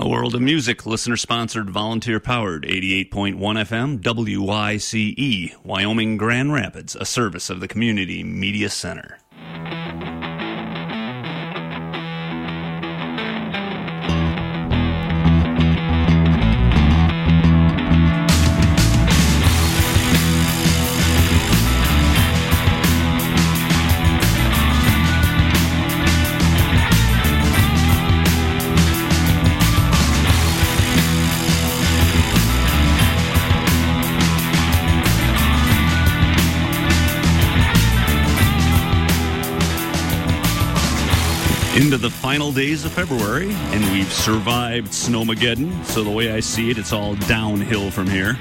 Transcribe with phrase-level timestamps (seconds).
[0.00, 7.04] A world of music, listener sponsored, volunteer powered, 88.1 FM, WYCE, Wyoming Grand Rapids, a
[7.04, 9.18] service of the Community Media Center.
[42.00, 45.84] The final days of February, and we've survived Snowmageddon.
[45.84, 48.38] So the way I see it, it's all downhill from here.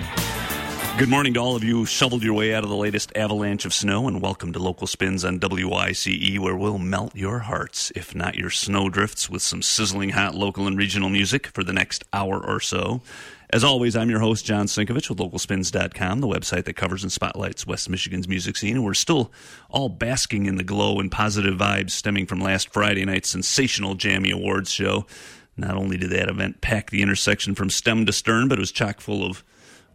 [0.99, 3.65] Good morning to all of you who shoveled your way out of the latest avalanche
[3.65, 8.13] of snow, and welcome to Local Spins on WYCE, where we'll melt your hearts, if
[8.13, 12.39] not your snowdrifts, with some sizzling hot local and regional music for the next hour
[12.39, 13.01] or so.
[13.49, 17.65] As always, I'm your host, John Sinkevics with LocalSpins.com, the website that covers and spotlights
[17.65, 18.75] West Michigan's music scene.
[18.75, 19.31] And we're still
[19.69, 24.31] all basking in the glow and positive vibes stemming from last Friday night's sensational Jammy
[24.31, 25.05] Awards show.
[25.55, 28.71] Not only did that event pack the intersection from stem to stern, but it was
[28.73, 29.45] chock full of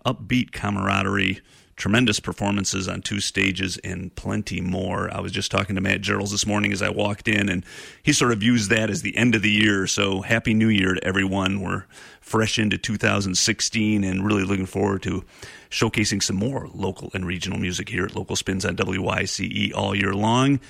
[0.06, 1.42] upbeat camaraderie,
[1.82, 5.12] tremendous performances on two stages, and plenty more.
[5.12, 7.64] I was just talking to Matt Gerald this morning as I walked in, and
[8.04, 9.88] he sort of views that as the end of the year.
[9.88, 11.60] So, Happy New Year to everyone.
[11.60, 11.86] We're
[12.20, 15.24] fresh into 2016 and really looking forward to
[15.70, 20.14] showcasing some more local and regional music here at Local Spins on WYCE all year
[20.14, 20.60] long.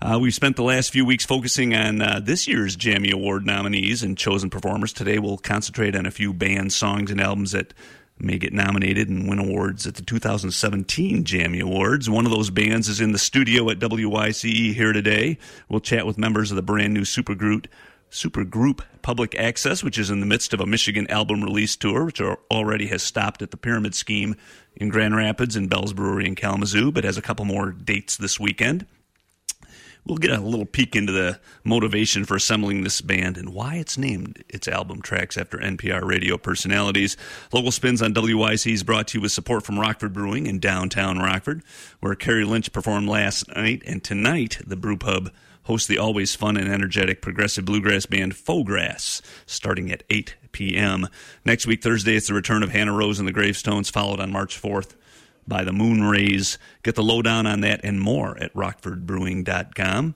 [0.00, 4.04] Uh, we've spent the last few weeks focusing on uh, this year's Jammy Award nominees
[4.04, 4.92] and chosen performers.
[4.92, 7.74] Today we'll concentrate on a few band songs and albums that
[8.20, 12.08] may get nominated and win awards at the 2017 Jammy Awards.
[12.08, 15.38] One of those bands is in the studio at WYCE here today.
[15.68, 17.66] We'll chat with members of the brand new supergroup
[18.10, 22.20] Supergroup Public Access, which is in the midst of a Michigan album release tour, which
[22.20, 24.34] already has stopped at the Pyramid Scheme
[24.76, 28.40] in Grand Rapids and Bell's Brewery in Kalamazoo, but has a couple more dates this
[28.40, 28.86] weekend.
[30.04, 33.98] We'll get a little peek into the motivation for assembling this band and why it's
[33.98, 37.16] named its album tracks after NPR radio personalities.
[37.52, 41.18] Local Spins on WYCE is brought to you with support from Rockford Brewing in downtown
[41.18, 41.62] Rockford,
[42.00, 45.30] where Kerry Lynch performed last night, and tonight the Brew Pub
[45.64, 51.06] hosts the always fun and energetic progressive bluegrass band Fograss, starting at 8 p.m.
[51.44, 54.60] Next week, Thursday, it's the return of Hannah Rose and the GraveTones, followed on March
[54.60, 54.94] 4th
[55.46, 56.58] by the Moonrays.
[56.82, 60.14] Get the lowdown on that and more at rockfordbrewing.com.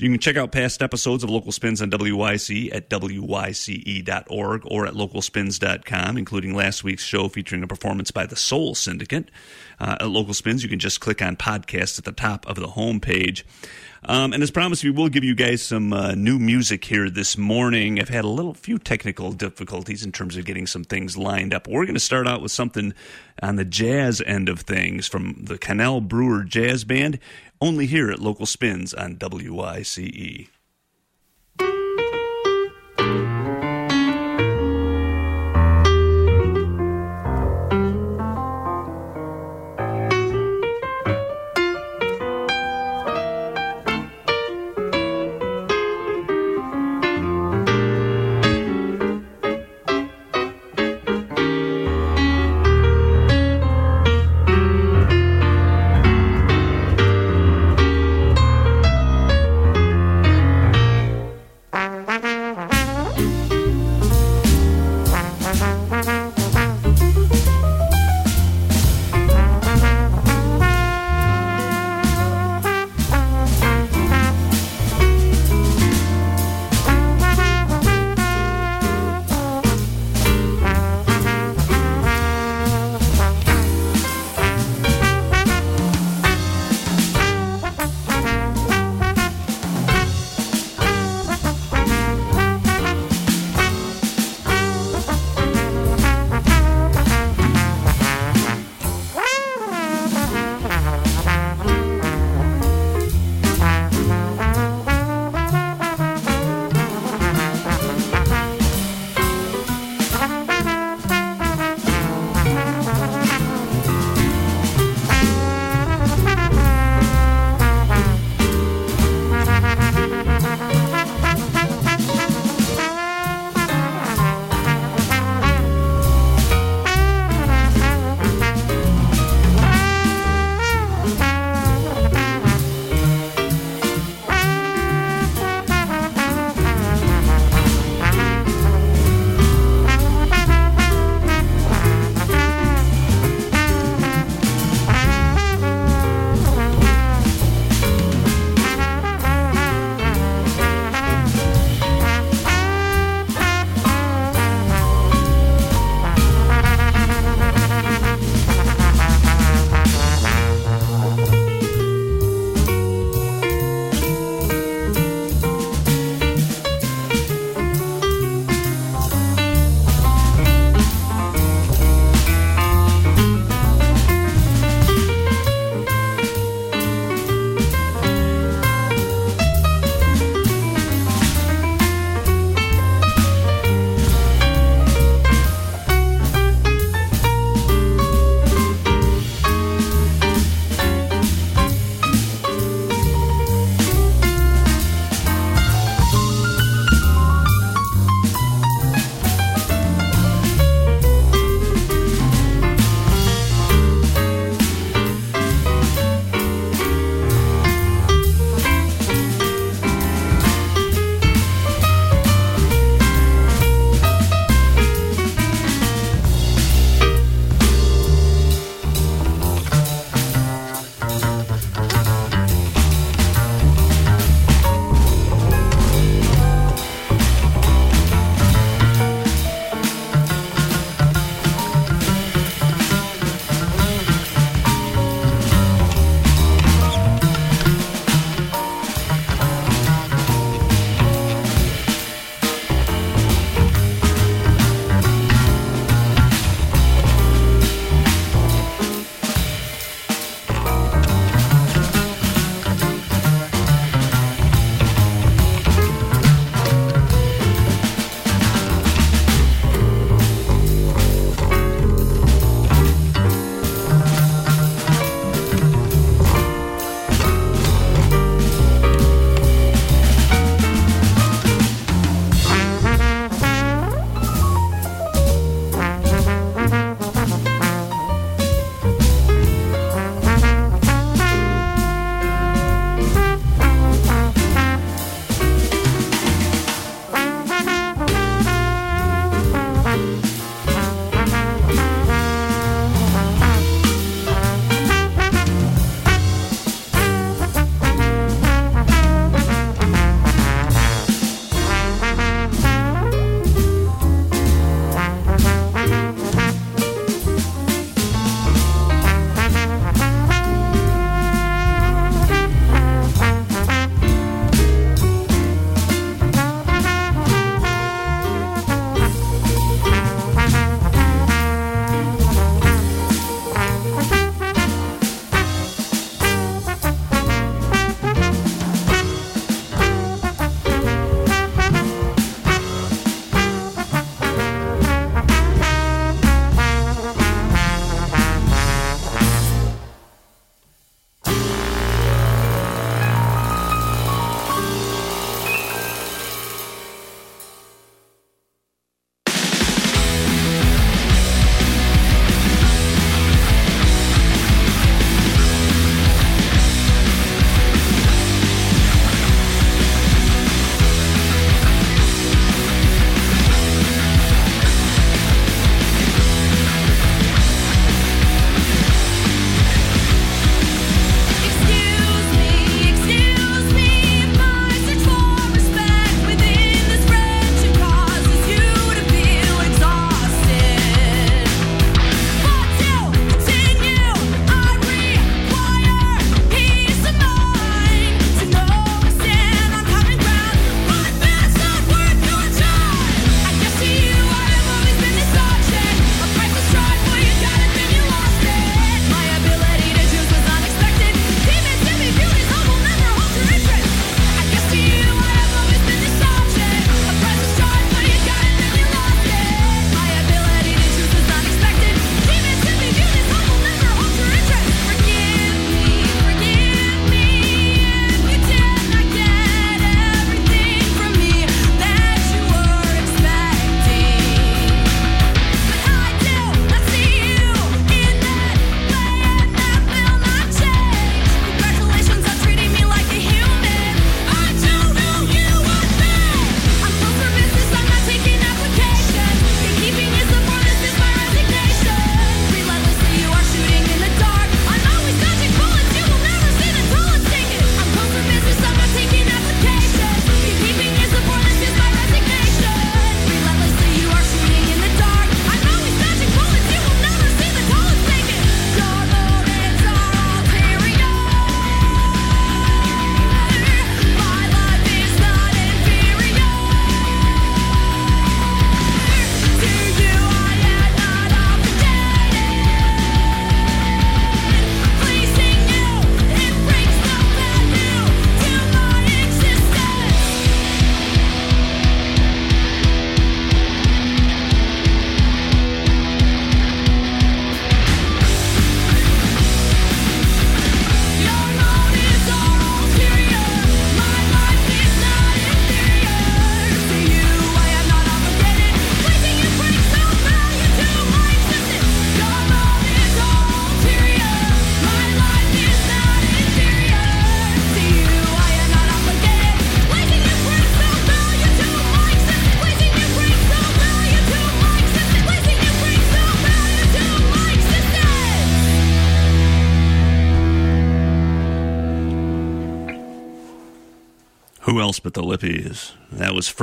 [0.00, 4.94] You can check out past episodes of Local Spins on WYC at WYCE.org or at
[4.94, 9.30] localspins.com, including last week's show featuring a performance by the Soul Syndicate.
[9.78, 12.68] Uh, at Local Spins, you can just click on podcasts at the top of the
[12.68, 13.42] homepage.
[14.02, 17.36] Um, and as promised, we will give you guys some uh, new music here this
[17.36, 18.00] morning.
[18.00, 21.68] I've had a little few technical difficulties in terms of getting some things lined up.
[21.68, 22.94] We're going to start out with something
[23.42, 27.18] on the jazz end of things from the Cannell Brewer Jazz Band,
[27.60, 30.48] only here at Local Spins on WYCE.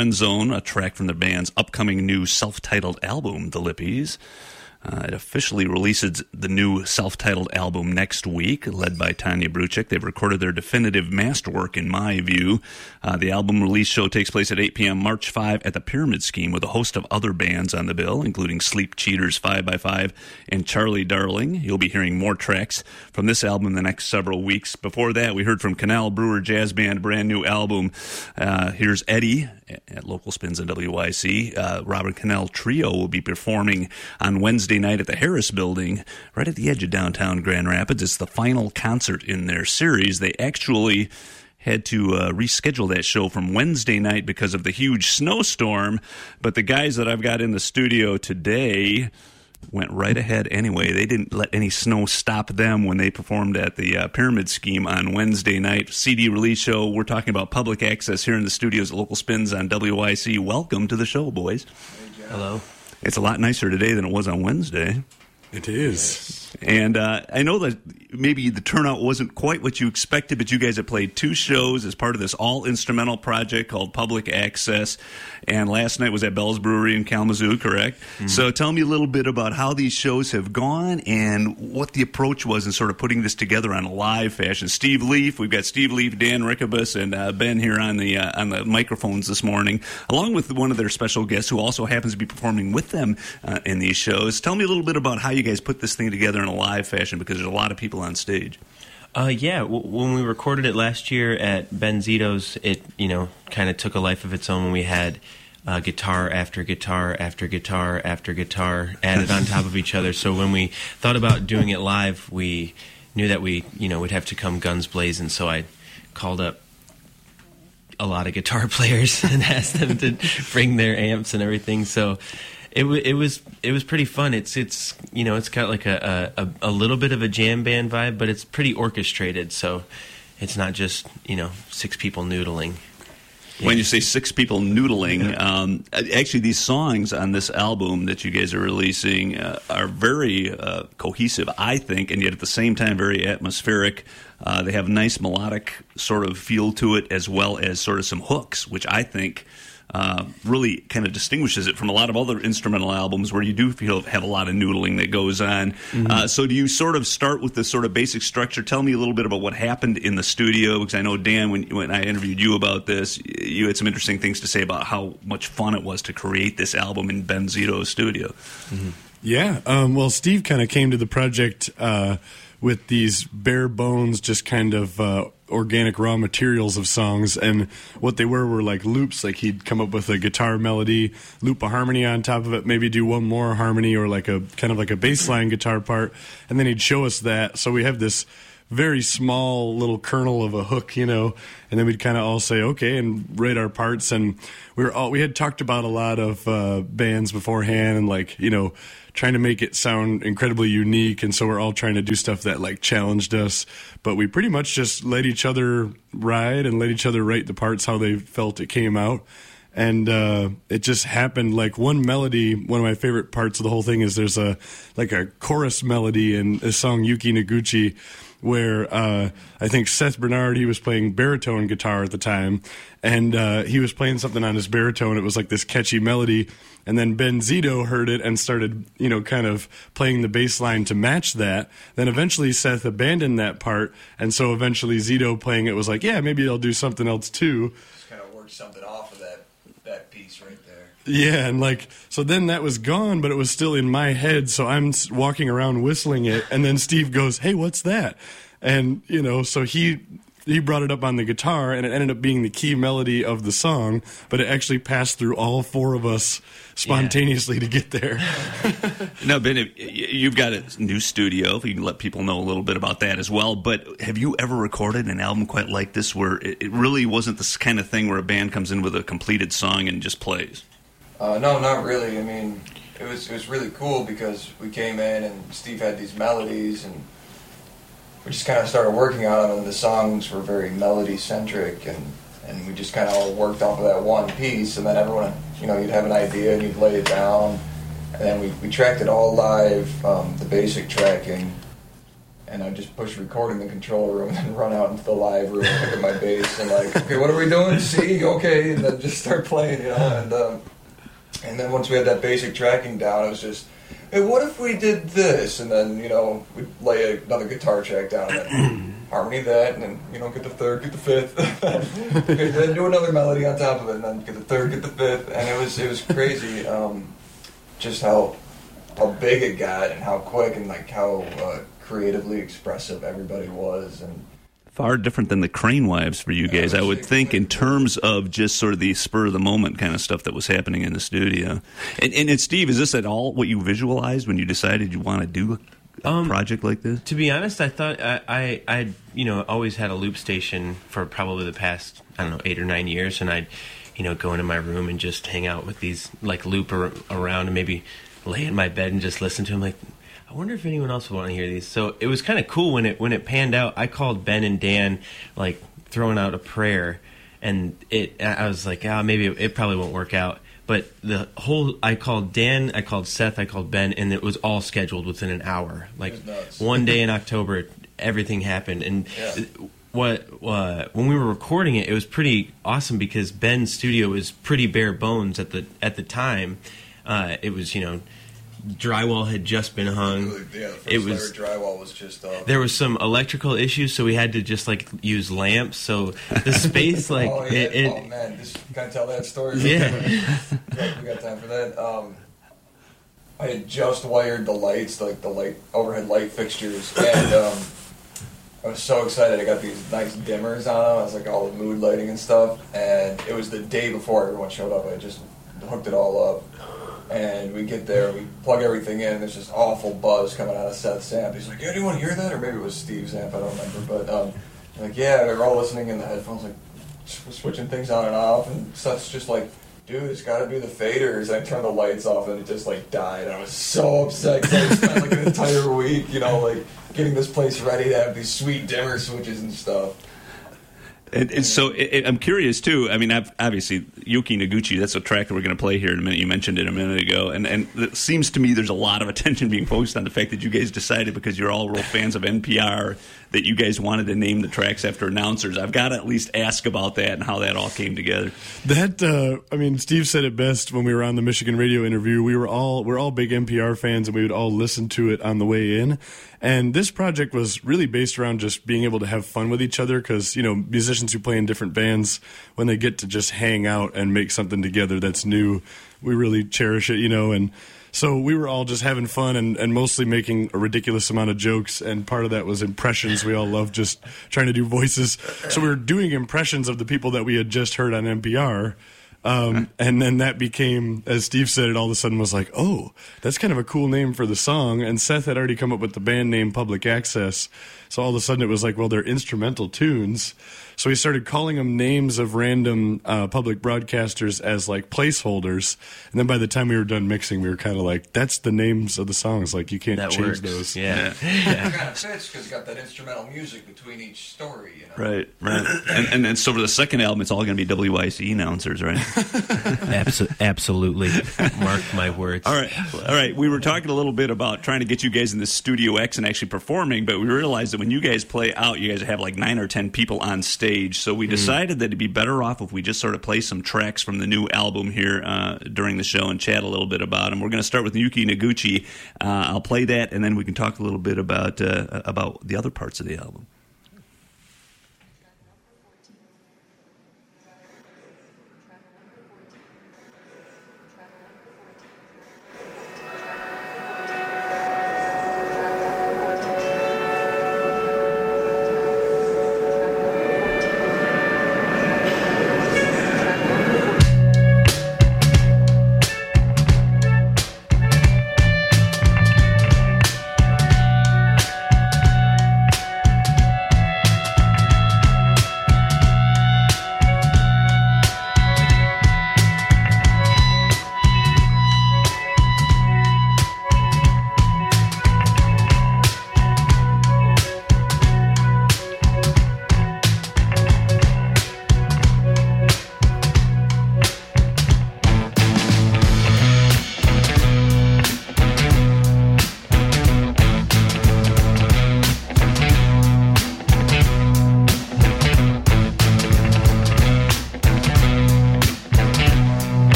[0.00, 4.16] Friend Zone, a track from the band's upcoming new self titled album, The Lippies.
[4.82, 9.88] Uh, it officially releases the new self titled album next week, led by Tanya Bruchik.
[9.88, 12.62] They've recorded their definitive masterwork, in my view.
[13.02, 14.98] Uh, the album release show takes place at 8 p.m.
[14.98, 18.22] March 5 at the Pyramid Scheme with a host of other bands on the bill,
[18.22, 20.12] including Sleep Cheaters 5x5
[20.48, 21.56] and Charlie Darling.
[21.56, 22.82] You'll be hearing more tracks
[23.12, 24.76] from this album in the next several weeks.
[24.76, 27.92] Before that, we heard from Canal Brewer Jazz Band, brand new album.
[28.38, 29.50] Uh, here's Eddie
[29.88, 31.56] at Local Spins and WYC.
[31.56, 33.88] Uh, Robert Cannell Trio will be performing
[34.20, 38.02] on Wednesday night at the Harris Building, right at the edge of downtown Grand Rapids.
[38.02, 40.20] It's the final concert in their series.
[40.20, 41.10] They actually
[41.58, 46.00] had to uh, reschedule that show from Wednesday night because of the huge snowstorm.
[46.40, 49.10] But the guys that I've got in the studio today
[49.70, 50.92] went right ahead anyway.
[50.92, 54.86] They didn't let any snow stop them when they performed at the uh, Pyramid Scheme
[54.86, 55.90] on Wednesday night.
[55.90, 56.88] CD release show.
[56.88, 60.38] We're talking about public access here in the studios at Local Spins on WYC.
[60.38, 61.66] Welcome to the show, boys.
[62.28, 62.60] Hello.
[63.02, 65.02] It's a lot nicer today than it was on Wednesday.
[65.52, 66.39] It is.
[66.62, 67.78] And uh, I know that
[68.12, 71.84] maybe the turnout wasn't quite what you expected, but you guys have played two shows
[71.84, 74.98] as part of this all instrumental project called Public Access.
[75.46, 78.00] And last night was at Bell's Brewery in Kalamazoo, correct?
[78.00, 78.26] Mm-hmm.
[78.26, 82.02] So tell me a little bit about how these shows have gone and what the
[82.02, 84.68] approach was in sort of putting this together on a live fashion.
[84.68, 88.40] Steve Leaf, we've got Steve Leaf, Dan Rickabus, and uh, Ben here on the uh,
[88.40, 92.12] on the microphones this morning, along with one of their special guests who also happens
[92.12, 94.40] to be performing with them uh, in these shows.
[94.40, 96.54] Tell me a little bit about how you guys put this thing together in a
[96.54, 98.58] live fashion because there's a lot of people on stage.
[99.14, 103.28] Uh, yeah, w- when we recorded it last year at Ben Zito's, it you know
[103.50, 104.64] kind of took a life of its own.
[104.64, 105.18] When we had
[105.66, 110.12] uh, guitar after guitar after guitar after guitar added on top of each other.
[110.12, 110.68] So when we
[110.98, 112.74] thought about doing it live, we
[113.14, 115.28] knew that we you know would have to come guns blazing.
[115.28, 115.64] So I
[116.14, 116.60] called up
[117.98, 120.16] a lot of guitar players and asked them to
[120.52, 121.84] bring their amps and everything.
[121.84, 122.18] So
[122.72, 124.34] it, w- it was it was pretty fun.
[124.34, 127.64] It's it's you know it's got like a, a a little bit of a jam
[127.64, 129.52] band vibe, but it's pretty orchestrated.
[129.52, 129.84] So
[130.38, 132.74] it's not just you know six people noodling.
[133.62, 138.30] When you say six people noodling, um, actually, these songs on this album that you
[138.30, 142.74] guys are releasing uh, are very uh, cohesive, I think, and yet at the same
[142.74, 144.06] time very atmospheric.
[144.42, 147.98] Uh, they have a nice melodic sort of feel to it, as well as sort
[147.98, 149.44] of some hooks, which I think
[149.92, 153.52] uh, really kind of distinguishes it from a lot of other instrumental albums where you
[153.52, 155.72] do feel have a lot of noodling that goes on.
[155.72, 156.06] Mm-hmm.
[156.08, 158.62] Uh, so, do you sort of start with the sort of basic structure?
[158.62, 161.50] Tell me a little bit about what happened in the studio because I know Dan,
[161.50, 164.84] when when I interviewed you about this, you had some interesting things to say about
[164.84, 168.28] how much fun it was to create this album in Ben Zito's studio.
[168.28, 168.90] Mm-hmm.
[169.22, 172.16] Yeah, um, well, Steve kind of came to the project uh,
[172.60, 175.00] with these bare bones, just kind of.
[175.00, 177.64] Uh, organic raw materials of songs and
[177.98, 181.12] what they were were like loops like he'd come up with a guitar melody
[181.42, 184.40] loop a harmony on top of it maybe do one more harmony or like a
[184.56, 186.12] kind of like a bass line guitar part
[186.48, 188.26] and then he'd show us that so we have this
[188.70, 191.34] very small little kernel of a hook, you know,
[191.70, 194.12] and then we'd kind of all say okay and write our parts.
[194.12, 194.38] And
[194.76, 198.38] we were all we had talked about a lot of uh, bands beforehand, and like
[198.38, 198.72] you know,
[199.12, 201.22] trying to make it sound incredibly unique.
[201.22, 203.66] And so we're all trying to do stuff that like challenged us.
[204.02, 207.54] But we pretty much just let each other ride and let each other write the
[207.54, 209.24] parts how they felt it came out.
[209.74, 212.54] And uh, it just happened like one melody.
[212.54, 214.58] One of my favorite parts of the whole thing is there's a
[214.96, 217.96] like a chorus melody in a song Yuki Noguchi
[218.40, 219.30] where uh,
[219.60, 222.62] I think Seth Bernard he was playing baritone guitar at the time,
[223.02, 225.16] and uh, he was playing something on his baritone.
[225.16, 226.48] It was like this catchy melody,
[226.86, 230.60] and then Ben Zito heard it and started, you know, kind of playing the bass
[230.60, 231.70] line to match that.
[231.94, 236.20] Then eventually Seth abandoned that part, and so eventually Zito playing it was like, yeah,
[236.20, 237.72] maybe I'll do something else too.
[237.94, 239.44] Just kind of worked something off of that
[239.84, 240.90] that piece right there.
[241.10, 244.48] Yeah, and like so then that was gone, but it was still in my head.
[244.48, 248.16] So I'm walking around whistling it, and then Steve goes, "Hey, what's that?"
[248.62, 250.00] And you know, so he
[250.46, 253.24] he brought it up on the guitar, and it ended up being the key melody
[253.24, 254.02] of the song.
[254.28, 256.40] But it actually passed through all four of us
[256.74, 257.60] spontaneously yeah.
[257.60, 258.18] to get there.
[259.26, 261.56] now, Ben, you've got a new studio.
[261.56, 263.56] If you can let people know a little bit about that as well.
[263.56, 267.56] But have you ever recorded an album quite like this, where it really wasn't this
[267.56, 270.62] kind of thing where a band comes in with a completed song and just plays?
[271.20, 272.18] Uh, no, not really.
[272.18, 272.60] I mean,
[272.98, 276.86] it was it was really cool because we came in and Steve had these melodies
[276.86, 276.94] and
[278.24, 282.04] we just kind of started working on them, the songs were very melody centric, and
[282.46, 285.32] and we just kind of all worked off of that one piece, and then everyone,
[285.60, 287.58] you know, you'd have an idea and you'd lay it down,
[288.14, 291.52] and then we, we tracked it all live, um, the basic tracking,
[292.48, 295.12] and I just push record in the control room and then run out into the
[295.12, 297.78] live room pick up my bass and like, okay, what are we doing?
[297.78, 299.96] C, okay, and then just start playing, you know.
[299.96, 300.62] And um,
[301.44, 303.66] and then once we had that basic tracking down, it was just,
[304.10, 305.60] hey, what if we did this?
[305.60, 309.82] And then you know we'd lay another guitar track down and then harmony that, and
[309.82, 311.36] then you know get the third, get the fifth,
[312.26, 314.88] then do another melody on top of it, and then get the third, get the
[314.88, 317.12] fifth, and it was it was crazy, um,
[317.78, 318.36] just how
[318.96, 324.02] how big it got and how quick and like how uh, creatively expressive everybody was.
[324.02, 324.24] And
[324.72, 328.30] Far different than the Crane Wives for you guys, I would think, in terms of
[328.30, 330.92] just sort of the spur of the moment kind of stuff that was happening in
[330.94, 331.60] the studio.
[332.00, 335.00] And, and, and Steve, is this at all what you visualized when you decided you
[335.00, 335.58] want to do
[336.04, 337.00] a Um, project like this?
[337.02, 340.76] To be honest, I thought I, I I'd you know always had a loop station
[340.88, 343.48] for probably the past I don't know eight or nine years, and I'd
[343.96, 346.92] you know go into my room and just hang out with these like loop ar-
[347.10, 347.82] around and maybe
[348.24, 349.60] lay in my bed and just listen to them.
[349.60, 349.76] Like,
[350.30, 351.66] I wonder if anyone else would want to hear these.
[351.66, 353.74] So it was kind of cool when it when it panned out.
[353.76, 355.00] I called Ben and Dan
[355.36, 357.00] like throwing out a prayer,
[357.42, 360.38] and it I was like, ah, maybe it, it probably won't work out.
[360.68, 364.36] But the whole, I called Dan, I called Seth, I called Ben, and it was
[364.36, 365.88] all scheduled within an hour.
[365.98, 366.60] Like It was nuts.
[366.60, 367.64] one day in October,
[367.98, 368.84] everything happened.
[368.84, 369.34] And Yeah.
[369.90, 374.30] what uh, when we were recording it, it was pretty awesome because Ben's studio was
[374.30, 376.58] pretty bare bones at the at the time.
[377.04, 378.00] Uh, it was you know
[378.66, 380.26] drywall had just been hung.
[380.54, 384.04] yeah, the first It was- drywall was just uh, There was some electrical issues, so
[384.04, 385.76] we had to just like use lamps.
[385.78, 386.12] So
[386.44, 387.58] the space, like oh, yeah.
[387.60, 389.58] it, it oh man, this, can I tell that story?
[389.58, 389.90] Yeah.
[390.76, 391.76] Yeah, we got time for that.
[391.78, 392.16] Um,
[393.38, 397.58] I had just wired the lights, like the light overhead light fixtures, and um,
[398.64, 399.40] I was so excited.
[399.40, 400.98] I got these nice dimmers on them.
[400.98, 404.26] I was like all the mood lighting and stuff, and it was the day before
[404.26, 404.86] everyone showed up.
[404.86, 405.20] I just
[405.68, 406.49] hooked it all up,
[407.10, 409.18] and we get there, we plug everything in.
[409.20, 411.34] There's this awful buzz coming out of Seth's amp.
[411.34, 413.34] He's like, "Yeah, anyone hear that?" Or maybe it was Steve's amp.
[413.34, 414.32] I don't remember, but um,
[414.78, 416.54] like, yeah, they're all listening in the headphones, like
[417.04, 419.50] switching things on and off, and Seth's just like,
[419.86, 421.34] dude, it's got to be the faders.
[421.34, 423.28] I turned the lights off, and it just like died.
[423.28, 427.30] I was so upset I spent like an entire week, you know, like getting this
[427.30, 429.94] place ready to have these sweet dimmer switches and stuff.
[431.12, 432.88] And, and so i i I'm curious too.
[432.90, 434.78] I mean, obviously Yuki Noguchi.
[434.78, 436.18] That's a track that we're going to play here in a minute.
[436.18, 439.02] You mentioned it a minute ago, and and it seems to me there's a lot
[439.02, 441.82] of attention being focused on the fact that you guys decided because you're all real
[441.82, 442.96] fans of NPR
[443.32, 445.56] that you guys wanted to name the tracks after announcers.
[445.56, 448.32] I've got to at least ask about that and how that all came together.
[448.66, 451.84] That uh, I mean, Steve said it best when we were on the Michigan radio
[451.84, 452.22] interview.
[452.22, 455.20] We were all we're all big NPR fans, and we would all listen to it
[455.22, 455.98] on the way in.
[456.40, 459.78] And this project was really based around just being able to have fun with each
[459.78, 462.20] other because you know musicians who play in different bands
[462.54, 465.62] when they get to just hang out and make something together that's new,
[466.02, 467.32] we really cherish it, you know.
[467.32, 467.50] And
[467.92, 471.36] so we were all just having fun and, and mostly making a ridiculous amount of
[471.36, 471.80] jokes.
[471.80, 473.24] And part of that was impressions.
[473.24, 475.18] We all love just trying to do voices.
[475.48, 478.74] So we were doing impressions of the people that we had just heard on NPR.
[479.22, 482.50] Um, and then that became, as Steve said, it all of a sudden was like,
[482.56, 484.82] oh, that's kind of a cool name for the song.
[484.82, 487.50] And Seth had already come up with the band name Public Access.
[487.90, 490.34] So all of a sudden it was like, well, they're instrumental tunes.
[490.80, 495.76] So we started calling them names of random uh, public broadcasters as like placeholders.
[496.10, 498.38] And then by the time we were done mixing, we were kind of like, that's
[498.38, 499.52] the names of the songs.
[499.52, 500.40] Like you can't that change works.
[500.40, 500.76] those.
[500.76, 501.12] Yeah.
[501.22, 501.68] yeah.
[501.68, 504.94] It kind of fits because it got that instrumental music between each story, you know.
[504.96, 505.66] Right, right.
[505.90, 508.82] and, and then so for the second album, it's all going to be WYC announcers,
[508.82, 508.96] right?
[508.96, 511.10] Abso- absolutely.
[511.62, 512.46] Mark my words.
[512.46, 513.36] All right, all right.
[513.36, 515.96] We were talking a little bit about trying to get you guys in the Studio
[515.96, 519.02] X and actually performing, but we realized that when you guys play out, you guys
[519.02, 520.69] have like nine or ten people on stage.
[521.00, 523.62] So we decided that it'd be better off if we just sort of play some
[523.62, 527.02] tracks from the new album here uh, during the show and chat a little bit
[527.02, 527.40] about them.
[527.40, 528.86] We're going to start with Yuki Noguchi.
[529.20, 532.46] Uh, I'll play that, and then we can talk a little bit about uh, about
[532.46, 533.46] the other parts of the album.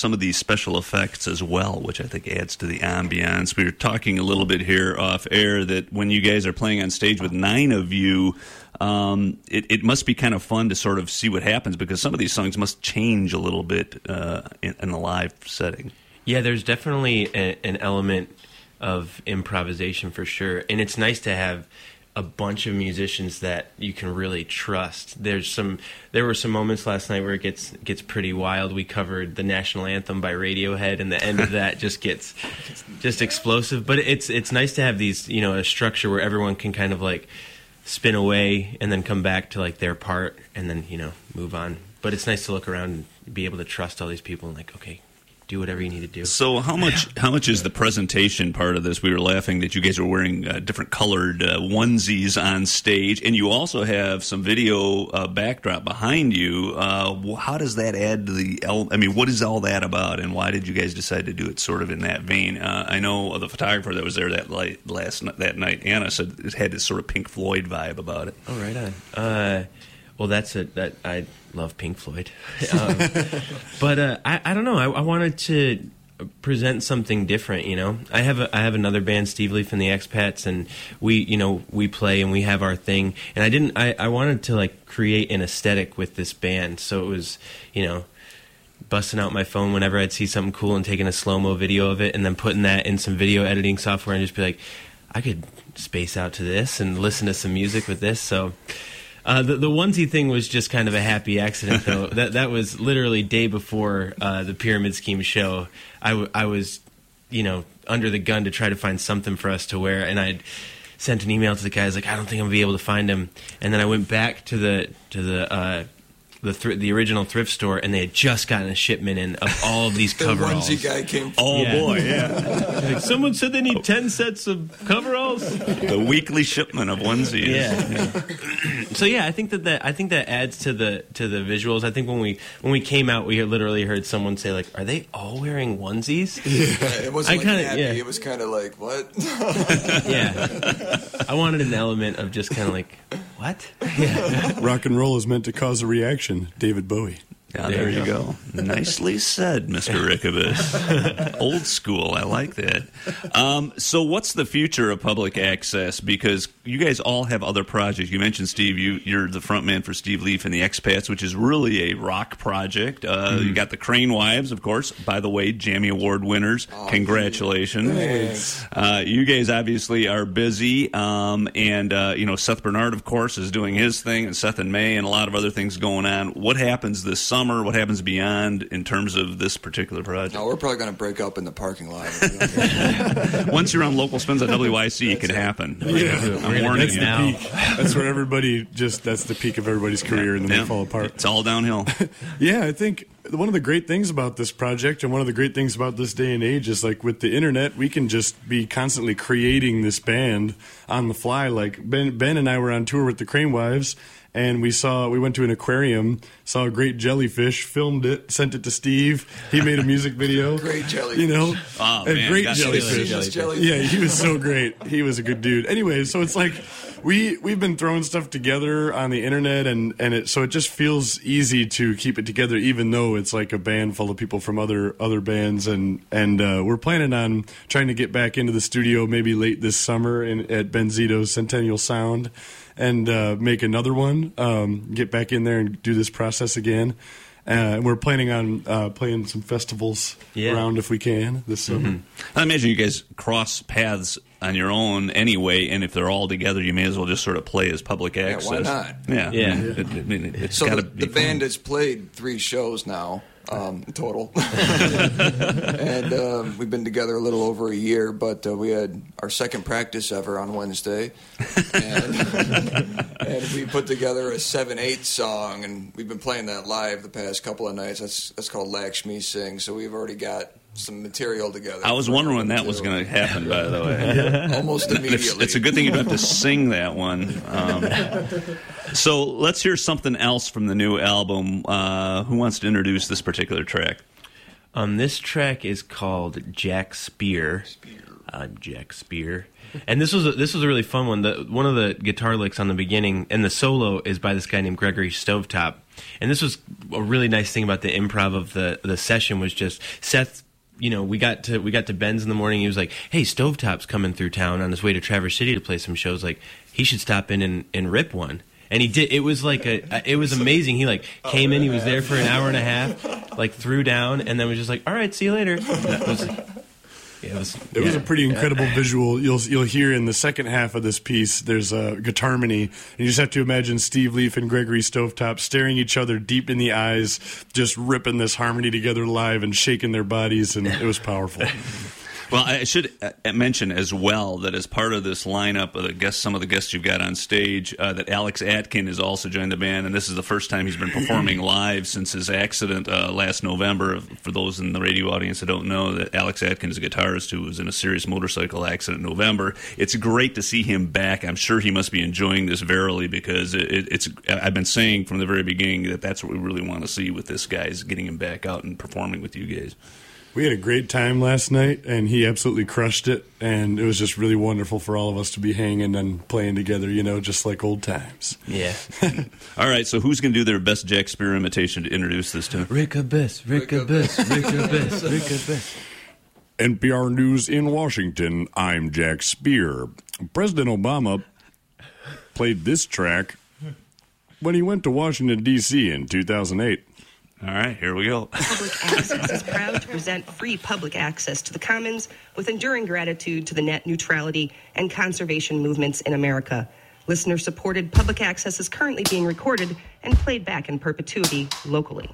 [0.00, 3.56] Some of these special effects as well, which I think adds to the ambiance.
[3.56, 6.82] We were talking a little bit here off air that when you guys are playing
[6.82, 8.34] on stage with nine of you,
[8.80, 12.00] um, it, it, must be kind of fun to sort of see what happens because
[12.00, 15.92] some of these songs must change a little bit uh, in, in, a live setting.
[16.24, 18.34] Yeah, there's definitely a, an element
[18.80, 21.68] of improvisation for sure, and it's nice to have
[22.16, 25.22] a bunch of musicians that you can really trust.
[25.22, 25.78] There's some
[26.12, 28.72] there were some moments last night where it gets gets pretty wild.
[28.72, 32.34] We covered the national anthem by Radiohead and the end of that just gets
[33.00, 36.56] just explosive, but it's it's nice to have these, you know, a structure where everyone
[36.56, 37.28] can kind of like
[37.84, 41.54] spin away and then come back to like their part and then, you know, move
[41.54, 41.76] on.
[42.02, 44.56] But it's nice to look around and be able to trust all these people and
[44.56, 45.00] like, okay,
[45.50, 46.24] do whatever you need to do.
[46.24, 49.02] So how much how much is the presentation part of this?
[49.02, 53.20] We were laughing that you guys are wearing uh, different colored uh, onesies on stage,
[53.22, 56.74] and you also have some video uh, backdrop behind you.
[56.76, 58.60] Uh, how does that add to the?
[58.90, 61.48] I mean, what is all that about, and why did you guys decide to do
[61.48, 62.56] it sort of in that vein?
[62.56, 66.36] Uh, I know the photographer that was there that light, last that night, Anna said
[66.38, 68.34] it had this sort of Pink Floyd vibe about it.
[68.46, 69.66] Oh, right on.
[70.20, 70.74] Well, that's it.
[70.74, 72.30] That I love Pink Floyd,
[72.78, 72.98] um,
[73.80, 74.76] but uh, I, I don't know.
[74.76, 75.90] I, I, wanted to
[76.42, 77.64] present something different.
[77.64, 80.68] You know, I have a, I have another band, Steve Leaf and the Expats, and
[81.00, 83.14] we you know we play and we have our thing.
[83.34, 83.72] And I didn't.
[83.76, 87.38] I, I wanted to like create an aesthetic with this band, so it was
[87.72, 88.04] you know
[88.90, 91.90] busting out my phone whenever I'd see something cool and taking a slow mo video
[91.90, 94.58] of it, and then putting that in some video editing software and just be like,
[95.12, 95.44] I could
[95.76, 98.20] space out to this and listen to some music with this.
[98.20, 98.52] So
[99.24, 102.06] uh, the, the onesie thing was just kind of a happy accident, though.
[102.12, 105.68] that that was literally day before uh, the Pyramid Scheme show.
[106.00, 106.80] I, w- I was,
[107.30, 110.18] you know, under the gun to try to find something for us to wear, and
[110.18, 110.40] I
[110.98, 112.84] sent an email to the guys like, I don't think I'm gonna be able to
[112.84, 113.30] find him.
[113.60, 115.84] And then I went back to the to the uh,
[116.42, 119.60] the thr- the original thrift store, and they had just gotten a shipment in of
[119.64, 120.68] all of these the coveralls.
[120.68, 121.32] onesie guy came.
[121.36, 121.80] Oh yeah.
[121.80, 122.80] boy, yeah.
[122.92, 123.82] like, someone said they need oh.
[123.82, 125.42] ten sets of coveralls.
[125.58, 127.46] the weekly shipment of onesies.
[127.46, 128.84] Yeah.
[128.92, 131.84] so yeah, I think that, that I think that adds to the to the visuals.
[131.84, 134.84] I think when we when we came out, we literally heard someone say like, "Are
[134.84, 137.80] they all wearing onesies?" Yeah, it wasn't I like kinda, happy.
[137.80, 137.92] Yeah.
[137.92, 139.10] It was kind of like what?
[140.06, 140.98] yeah.
[141.28, 142.96] I wanted an element of just kind of like
[143.40, 143.72] what?
[143.98, 144.58] Yeah.
[144.60, 146.48] Rock and roll is meant to cause a reaction.
[146.58, 147.18] David Bowie.
[147.54, 148.36] Yeah, there, there you go.
[148.54, 148.62] go.
[148.62, 150.06] Nicely said, Mr.
[150.06, 151.36] Rickabus.
[151.40, 152.14] Old school.
[152.14, 152.88] I like that.
[153.34, 155.98] Um, so, what's the future of public access?
[155.98, 158.10] Because you guys all have other projects.
[158.10, 158.78] You mentioned Steve.
[158.78, 161.94] You, are the front man for Steve Leaf and the Expats, which is really a
[161.94, 163.04] rock project.
[163.04, 163.48] Uh, mm-hmm.
[163.48, 164.92] You got the Crane Wives, of course.
[164.92, 166.68] By the way, Jammy Award winners.
[166.72, 168.64] Oh, Congratulations.
[168.72, 173.38] Uh, you guys obviously are busy, um, and uh, you know Seth Bernard, of course,
[173.38, 176.06] is doing his thing, and Seth and May, and a lot of other things going
[176.06, 176.28] on.
[176.28, 177.39] What happens this summer?
[177.40, 177.62] Summer?
[177.62, 180.34] What happens beyond in terms of this particular project?
[180.34, 182.10] No, we're probably going to break up in the parking lot.
[183.52, 185.78] Once you're on local spins at WYC, it can happen.
[185.80, 187.00] Yeah, I'm warning you.
[187.00, 187.32] Now.
[187.76, 190.62] That's where everybody just that's the peak of everybody's career, and then yeah.
[190.62, 191.06] they fall apart.
[191.06, 191.86] It's all downhill.
[192.38, 195.32] yeah, I think one of the great things about this project and one of the
[195.32, 198.48] great things about this day and age is like with the internet we can just
[198.48, 200.54] be constantly creating this band
[200.88, 203.94] on the fly like ben ben and i were on tour with the crane wives
[204.34, 208.54] and we saw we went to an aquarium, saw a great jellyfish, filmed it, sent
[208.54, 209.26] it to Steve.
[209.50, 210.58] He made a music video.
[210.58, 213.08] great jellyfish, you know, oh, a man, great jellyfish.
[213.08, 213.58] jellyfish.
[213.58, 214.86] Yeah, he was so great.
[214.86, 215.66] He was a good dude.
[215.66, 216.52] Anyway, so it's like
[217.02, 220.68] we we've been throwing stuff together on the internet, and and it so it just
[220.68, 224.40] feels easy to keep it together, even though it's like a band full of people
[224.40, 228.52] from other other bands, and and uh, we're planning on trying to get back into
[228.52, 232.30] the studio maybe late this summer in, at Ben Zito's Centennial Sound
[232.80, 234.32] and uh, make another one.
[234.38, 236.96] Um, get back in there and do this process again.
[237.46, 240.52] Uh, we're planning on uh, playing some festivals yeah.
[240.52, 241.88] around if we can this summer.
[241.88, 242.38] Mm-hmm.
[242.38, 246.62] I imagine you guys cross paths on your own anyway, and if they're all together,
[246.62, 248.50] you may as well just sort of play as public access.
[248.50, 248.96] Yeah, why not?
[249.08, 249.52] Yeah, yeah.
[249.52, 253.82] I mean, it, I it's so the, the band has played three shows now um,
[253.94, 254.32] total.
[254.36, 259.30] and um, we've been together a little over a year, but uh, we had our
[259.30, 261.12] second practice ever on Wednesday.
[261.74, 262.14] And,
[263.20, 267.08] and we put together a 7 8 song, and we've been playing that live the
[267.08, 268.00] past couple of nights.
[268.00, 269.58] That's, that's called Lakshmi Sing.
[269.58, 271.80] So we've already got some material together.
[271.84, 273.48] I was wondering when that was going to happen.
[273.48, 275.14] By the way, almost immediately.
[275.16, 277.42] It's, it's, a good thing you don't have to sing that one.
[277.46, 277.86] Um,
[278.94, 281.64] so let's hear something else from the new album.
[281.66, 283.98] Uh, who wants to introduce this particular track?
[284.74, 287.64] Um, this track is called Jack Speer.
[287.66, 288.00] Speer.
[288.32, 289.48] Uh, Jack Speer.
[289.86, 291.22] And this was a, this was a really fun one.
[291.22, 294.46] The, one of the guitar licks on the beginning and the solo is by this
[294.46, 295.74] guy named Gregory Stovetop
[296.20, 296.58] and this was
[296.92, 300.42] a really nice thing about the improv of the the session was just Seth.
[300.80, 302.60] You know, we got to we got to Ben's in the morning.
[302.60, 305.60] He was like, "Hey, Stovetop's coming through town on his way to Traverse City to
[305.60, 306.24] play some shows.
[306.24, 306.40] Like,
[306.72, 309.12] he should stop in and, and rip one." And he did.
[309.12, 310.10] It was like a.
[310.10, 310.76] It was amazing.
[310.76, 311.62] He like oh, came in.
[311.62, 313.36] He was there for an hour and a half.
[313.36, 315.58] Like threw down, and then was just like, "All right, see you later."
[317.22, 318.00] Yeah, it was, It was yeah.
[318.00, 319.20] a pretty incredible visual.
[319.20, 321.42] You'll you'll hear in the second half of this piece.
[321.42, 325.40] There's a guitar harmony, and you just have to imagine Steve Leaf and Gregory Stovetop
[325.40, 327.18] staring each other deep in the eyes,
[327.52, 331.44] just ripping this harmony together live and shaking their bodies, and it was powerful.
[332.30, 335.92] Well, I should uh, mention as well that as part of this lineup of the
[335.92, 339.28] guests, some of the guests you've got on stage, uh, that Alex Atkin has also
[339.28, 342.30] joined the band, and this is the first time he's been performing live since his
[342.30, 343.98] accident uh, last November.
[344.22, 347.32] For those in the radio audience that don't know, that Alex Atkin is a guitarist
[347.32, 349.56] who was in a serious motorcycle accident in November.
[349.76, 351.24] It's great to see him back.
[351.24, 354.08] I'm sure he must be enjoying this verily because it, it's.
[354.28, 357.10] I've been saying from the very beginning that that's what we really want to see
[357.10, 359.74] with this guy is getting him back out and performing with you guys.
[360.32, 363.24] We had a great time last night, and he absolutely crushed it.
[363.40, 366.54] And it was just really wonderful for all of us to be hanging and playing
[366.54, 368.38] together, you know, just like old times.
[368.46, 368.74] Yeah.
[369.58, 372.46] All right, so who's going to do their best Jack Speer imitation to introduce this
[372.48, 372.64] to?
[372.66, 375.76] Rick Abyss, Rick Abyss, Rick Abyss, Rick Abyss.
[376.60, 379.88] NPR News in Washington, I'm Jack Speer.
[380.32, 381.24] President Obama
[382.34, 383.36] played this track
[384.40, 385.90] when he went to Washington, D.C.
[385.90, 386.84] in 2008.
[387.42, 388.26] All right, here we go.
[388.32, 393.46] Public Access is proud to present free public access to the commons with enduring gratitude
[393.46, 396.68] to the net neutrality and conservation movements in America.
[397.06, 402.10] Listener supported public access is currently being recorded and played back in perpetuity locally.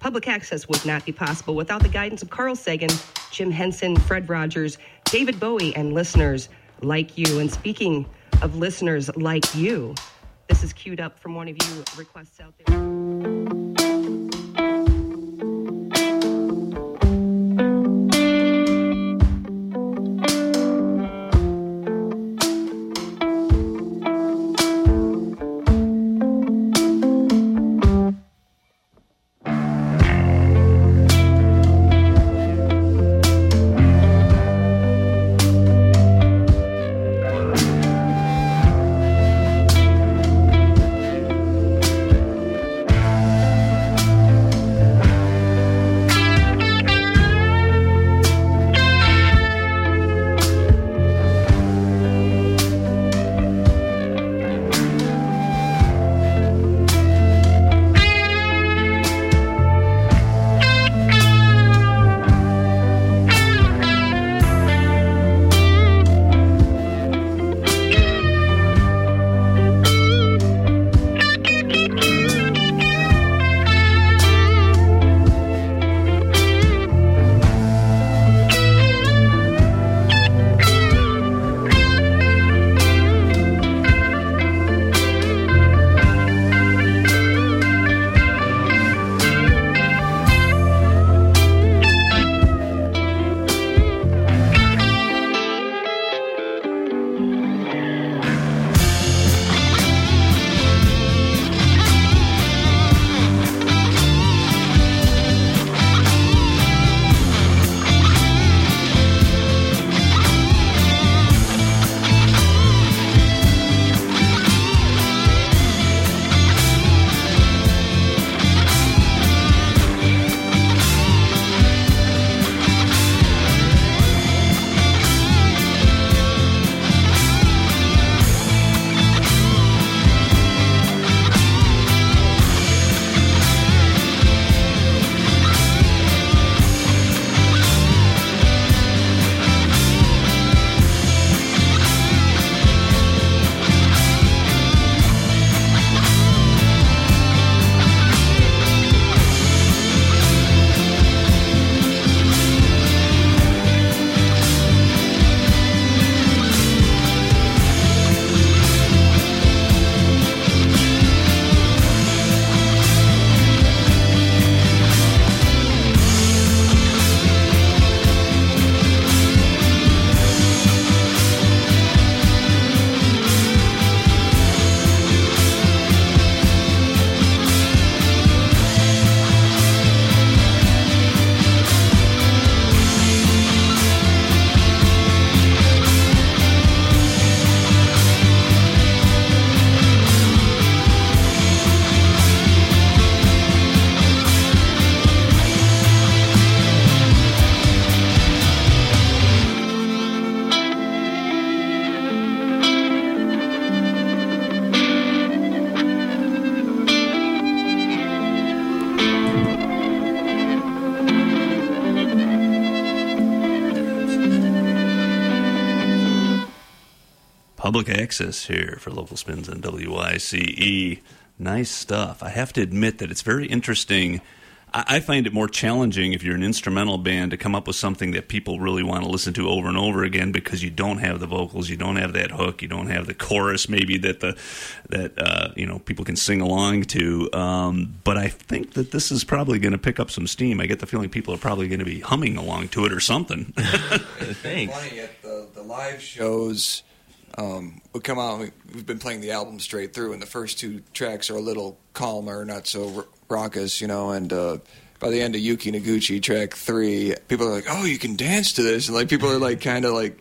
[0.00, 2.90] Public access would not be possible without the guidance of Carl Sagan,
[3.30, 6.48] Jim Henson, Fred Rogers, David Bowie, and listeners
[6.82, 7.38] like you.
[7.38, 8.06] And speaking
[8.42, 9.94] of listeners like you,
[10.48, 12.93] this is queued up from one of you requests out there.
[218.14, 221.00] Access here for local spins on WYCE.
[221.36, 222.22] Nice stuff.
[222.22, 224.20] I have to admit that it's very interesting.
[224.72, 228.12] I find it more challenging if you're an instrumental band to come up with something
[228.12, 231.18] that people really want to listen to over and over again because you don't have
[231.18, 234.38] the vocals, you don't have that hook, you don't have the chorus maybe that the
[234.90, 237.28] that uh, you know people can sing along to.
[237.32, 240.60] Um, but I think that this is probably going to pick up some steam.
[240.60, 243.00] I get the feeling people are probably going to be humming along to it or
[243.00, 243.46] something.
[243.56, 244.72] Thanks.
[244.72, 246.84] Funny at the, the live shows.
[247.36, 248.38] Um, we come out.
[248.38, 251.40] We, we've been playing the album straight through, and the first two tracks are a
[251.40, 254.10] little calmer, not so r- raucous, you know.
[254.10, 254.58] And uh,
[255.00, 258.52] by the end of Yuki Noguchi track three, people are like, "Oh, you can dance
[258.54, 260.18] to this," and like people are like kind of like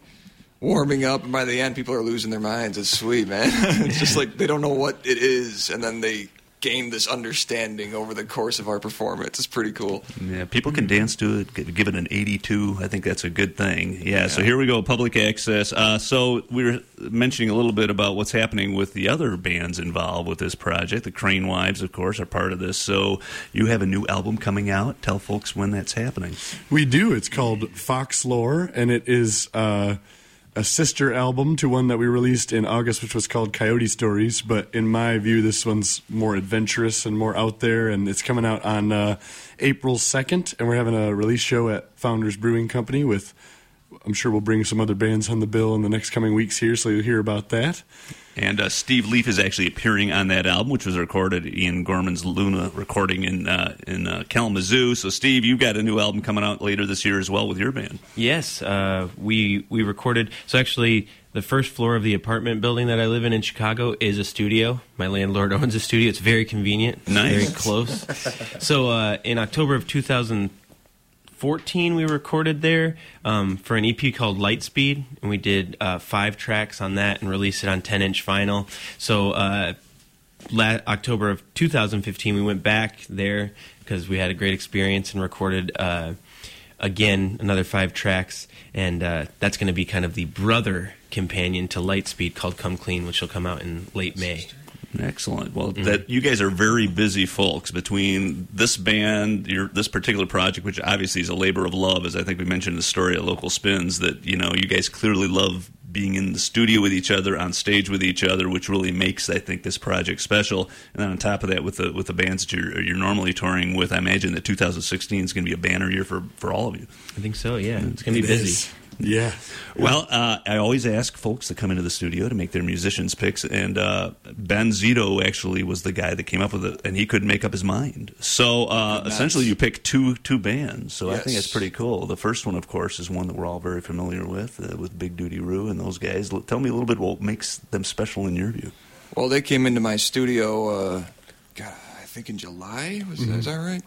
[0.59, 2.77] warming up, and by the end, people are losing their minds.
[2.77, 3.49] It's sweet, man.
[3.85, 6.29] it's just like they don't know what it is, and then they
[6.63, 9.37] gain this understanding over the course of our performance.
[9.37, 10.01] It's pretty cool.
[10.21, 11.53] Yeah, people can dance to it.
[11.53, 12.77] Give it an 82.
[12.79, 14.01] I think that's a good thing.
[14.01, 14.27] Yeah.
[14.27, 15.73] So here we go, public access.
[15.73, 19.77] Uh, so we were mentioning a little bit about what's happening with the other bands
[19.77, 21.03] involved with this project.
[21.03, 22.77] The Crane Wives, of course, are part of this.
[22.77, 23.19] So
[23.51, 25.01] you have a new album coming out.
[25.01, 26.37] Tell folks when that's happening.
[26.69, 27.11] We do.
[27.11, 29.49] It's called Foxlore, and it is.
[29.53, 29.97] Uh,
[30.55, 34.41] a sister album to one that we released in August, which was called Coyote Stories.
[34.41, 38.45] But in my view, this one's more adventurous and more out there, and it's coming
[38.45, 39.19] out on uh,
[39.59, 40.57] April 2nd.
[40.59, 43.33] And we're having a release show at Founders Brewing Company with,
[44.05, 46.57] I'm sure we'll bring some other bands on the bill in the next coming weeks
[46.57, 47.83] here, so you'll hear about that.
[48.35, 52.25] And uh, Steve Leaf is actually appearing on that album, which was recorded in Gorman's
[52.25, 54.95] Luna recording in uh, in uh, Kalamazoo.
[54.95, 57.57] So, Steve, you've got a new album coming out later this year as well with
[57.57, 57.99] your band.
[58.15, 60.31] Yes, uh, we we recorded.
[60.47, 63.95] So actually, the first floor of the apartment building that I live in in Chicago
[63.99, 64.81] is a studio.
[64.97, 66.09] My landlord owns a studio.
[66.09, 67.07] It's very convenient.
[67.07, 67.31] Nice.
[67.31, 68.05] Very close.
[68.59, 69.85] so uh, in October of
[71.43, 76.37] 2014, we recorded there um, for an EP called Lightspeed, and we did uh, five
[76.37, 78.67] tracks on that and released it on 10 inch vinyl.
[78.97, 79.31] So.
[79.31, 79.73] Uh,
[80.51, 85.21] La- October of 2015, we went back there because we had a great experience and
[85.23, 86.15] recorded uh,
[86.81, 91.69] again another five tracks, and uh, that's going to be kind of the brother companion
[91.69, 94.49] to Lightspeed called "Come Clean," which will come out in late May.
[94.99, 95.55] Excellent.
[95.55, 95.83] Well, mm-hmm.
[95.83, 100.79] that you guys are very busy folks between this band, your this particular project, which
[100.81, 103.23] obviously is a labor of love, as I think we mentioned in the story at
[103.23, 103.99] Local Spins.
[103.99, 107.53] That you know you guys clearly love being in the studio with each other, on
[107.53, 110.69] stage with each other, which really makes I think this project special.
[110.93, 113.33] And then on top of that, with the with the bands that you're you're normally
[113.33, 116.51] touring with, I imagine that 2016 is going to be a banner year for for
[116.51, 116.87] all of you.
[117.17, 117.55] I think so.
[117.55, 117.93] Yeah, mm.
[117.93, 118.69] it's going to be It busy.
[118.99, 119.07] Is.
[119.07, 119.33] Yeah.
[119.75, 123.15] Well, uh, I always ask folks to come into the studio to make their musicians
[123.15, 126.95] picks, and uh, Ben Zito actually was the guy that came up with it, and
[126.95, 128.13] he couldn't make up his mind.
[128.19, 129.15] So uh, Nuts.
[129.15, 130.93] essentially, you pick two two bands.
[130.93, 131.35] So I think Yes.
[131.43, 132.05] that's pretty cool.
[132.05, 134.97] The first one, of course, is one that we're all very familiar with, uh, with
[134.97, 136.31] Big Dudee Roo and those guys.
[136.31, 138.71] L- Tell me a little bit what makes them special in your view.
[139.15, 141.03] Well, they came into my studio, uh,
[141.55, 143.01] God, I think in July.
[143.09, 143.81] Was is that right?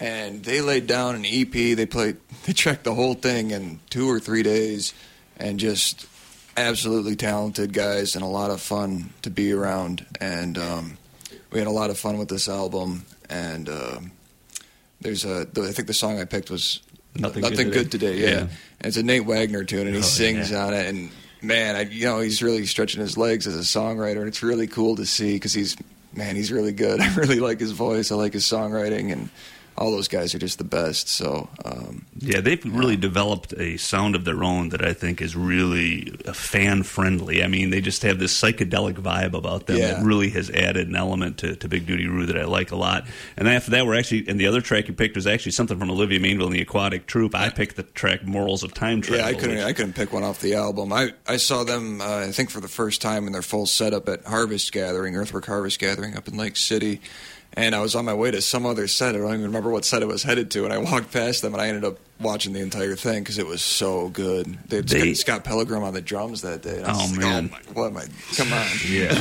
[0.00, 1.52] And they laid down an EP.
[1.52, 4.94] They played, they tracked the whole thing in two or three days,
[5.36, 6.06] and just
[6.56, 10.04] absolutely talented guys and a lot of fun to be around.
[10.20, 10.98] And um,
[11.52, 13.04] we had a lot of fun with this album.
[13.28, 14.12] And um,
[15.00, 16.80] there's a, I think the song I picked was
[17.14, 18.16] Nothing Nothing, Good good, Today.
[18.16, 18.22] today.
[18.22, 18.30] Yeah.
[18.30, 18.40] Yeah.
[18.40, 20.64] And it's a Nate Wagner tune, and he Oh, sings yeah.
[20.66, 20.86] on it.
[20.86, 21.10] And
[21.42, 24.66] man, I, you know, he's really stretching his legs as a songwriter, and it's really
[24.66, 25.76] cool to see because he's,
[26.14, 27.00] man, he's really good.
[27.02, 28.10] I really like his voice.
[28.10, 29.28] I like his songwriting, and
[29.78, 31.08] all those guys are just the best.
[31.08, 35.34] So, um, Yeah, they've really developed a sound of their own that I think is
[35.34, 37.42] really fan friendly.
[37.42, 40.96] I mean, they just have this psychedelic vibe about them that really has added an
[40.96, 43.06] element to, to Big Dudee Roo that I like a lot.
[43.36, 45.78] And then after that, we're actually, and the other track you picked was actually something
[45.78, 47.34] from Olivia Mainville and the Aquatic Troupe.
[47.34, 49.20] I picked the track Morals of Time Travel.
[49.24, 50.92] yeah, I couldn't, which- I couldn't pick one off the album.
[50.92, 54.08] I, I saw them, uh, I think, for the first time in their full setup
[54.08, 57.00] at Harvest Gathering, Earthwork Harvest Gathering up in Lake City.
[57.54, 59.14] And I was on my way to some other set.
[59.16, 60.64] I don't even remember what set I was headed to.
[60.64, 63.46] And I walked past them, and I ended up watching the entire thing because it
[63.46, 64.46] was so good.
[64.68, 66.76] They had They- Scott Pilgrim on the drums that day.
[66.76, 67.50] And I was Oh, just man.
[67.52, 68.04] Oh, what am I?
[68.36, 68.66] Come on.
[68.88, 69.12] Yeah,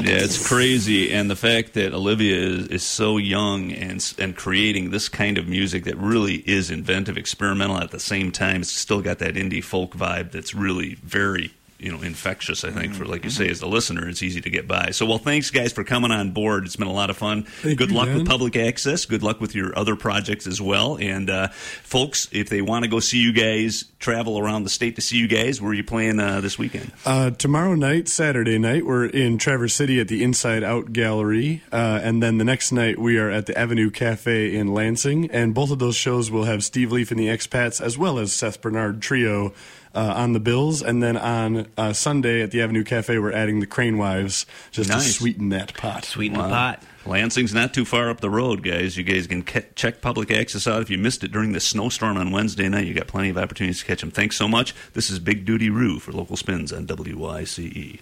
[0.00, 4.90] yeah, it's crazy, and the fact that Olivia is, is so young and and creating
[4.90, 8.60] this kind of music that really is inventive, experimental at the same time.
[8.62, 12.64] It's still got that indie folk vibe that's really very you know infectious.
[12.64, 14.90] I think for like you say, as a listener, it's easy to get by.
[14.90, 16.64] So, well, thanks guys for coming on board.
[16.66, 17.44] It's been a lot of fun.
[17.44, 18.18] Thank Good you, luck Dan.
[18.18, 19.04] with public access.
[19.04, 20.98] Good luck with your other projects as well.
[20.98, 24.96] And uh, folks, if they want to go see you guys, travel around the state
[24.96, 25.60] to see you guys.
[25.60, 26.92] Where are you playing uh, this weekend?
[27.06, 32.00] Uh, tomorrow night, Saturday night, we're in Traverse City at the Inside Out Gallery, uh,
[32.02, 35.30] and then the next night we are at the Avenue Cafe in Lansing.
[35.30, 38.32] And both of those shows will have Steve Leaf and the Expats, as well as
[38.32, 39.52] Seth Bernard Trio,
[39.94, 43.60] uh, on the bills, and then on uh, Sunday at the Avenue Cafe, we're adding
[43.60, 45.04] the Crane Wives just Nice.
[45.06, 46.04] to sweeten that pot.
[46.04, 46.82] Sweeten the pot.
[47.06, 48.96] Lansing's not too far up the road, guys.
[48.98, 50.82] You guys can ke- check public access out.
[50.82, 53.80] If you missed it during the snowstorm on Wednesday night, you got plenty of opportunities
[53.80, 54.10] to catch them.
[54.10, 54.74] Thanks so much.
[54.92, 58.00] This is Big Dudee Roo for Local Spins on WYCE.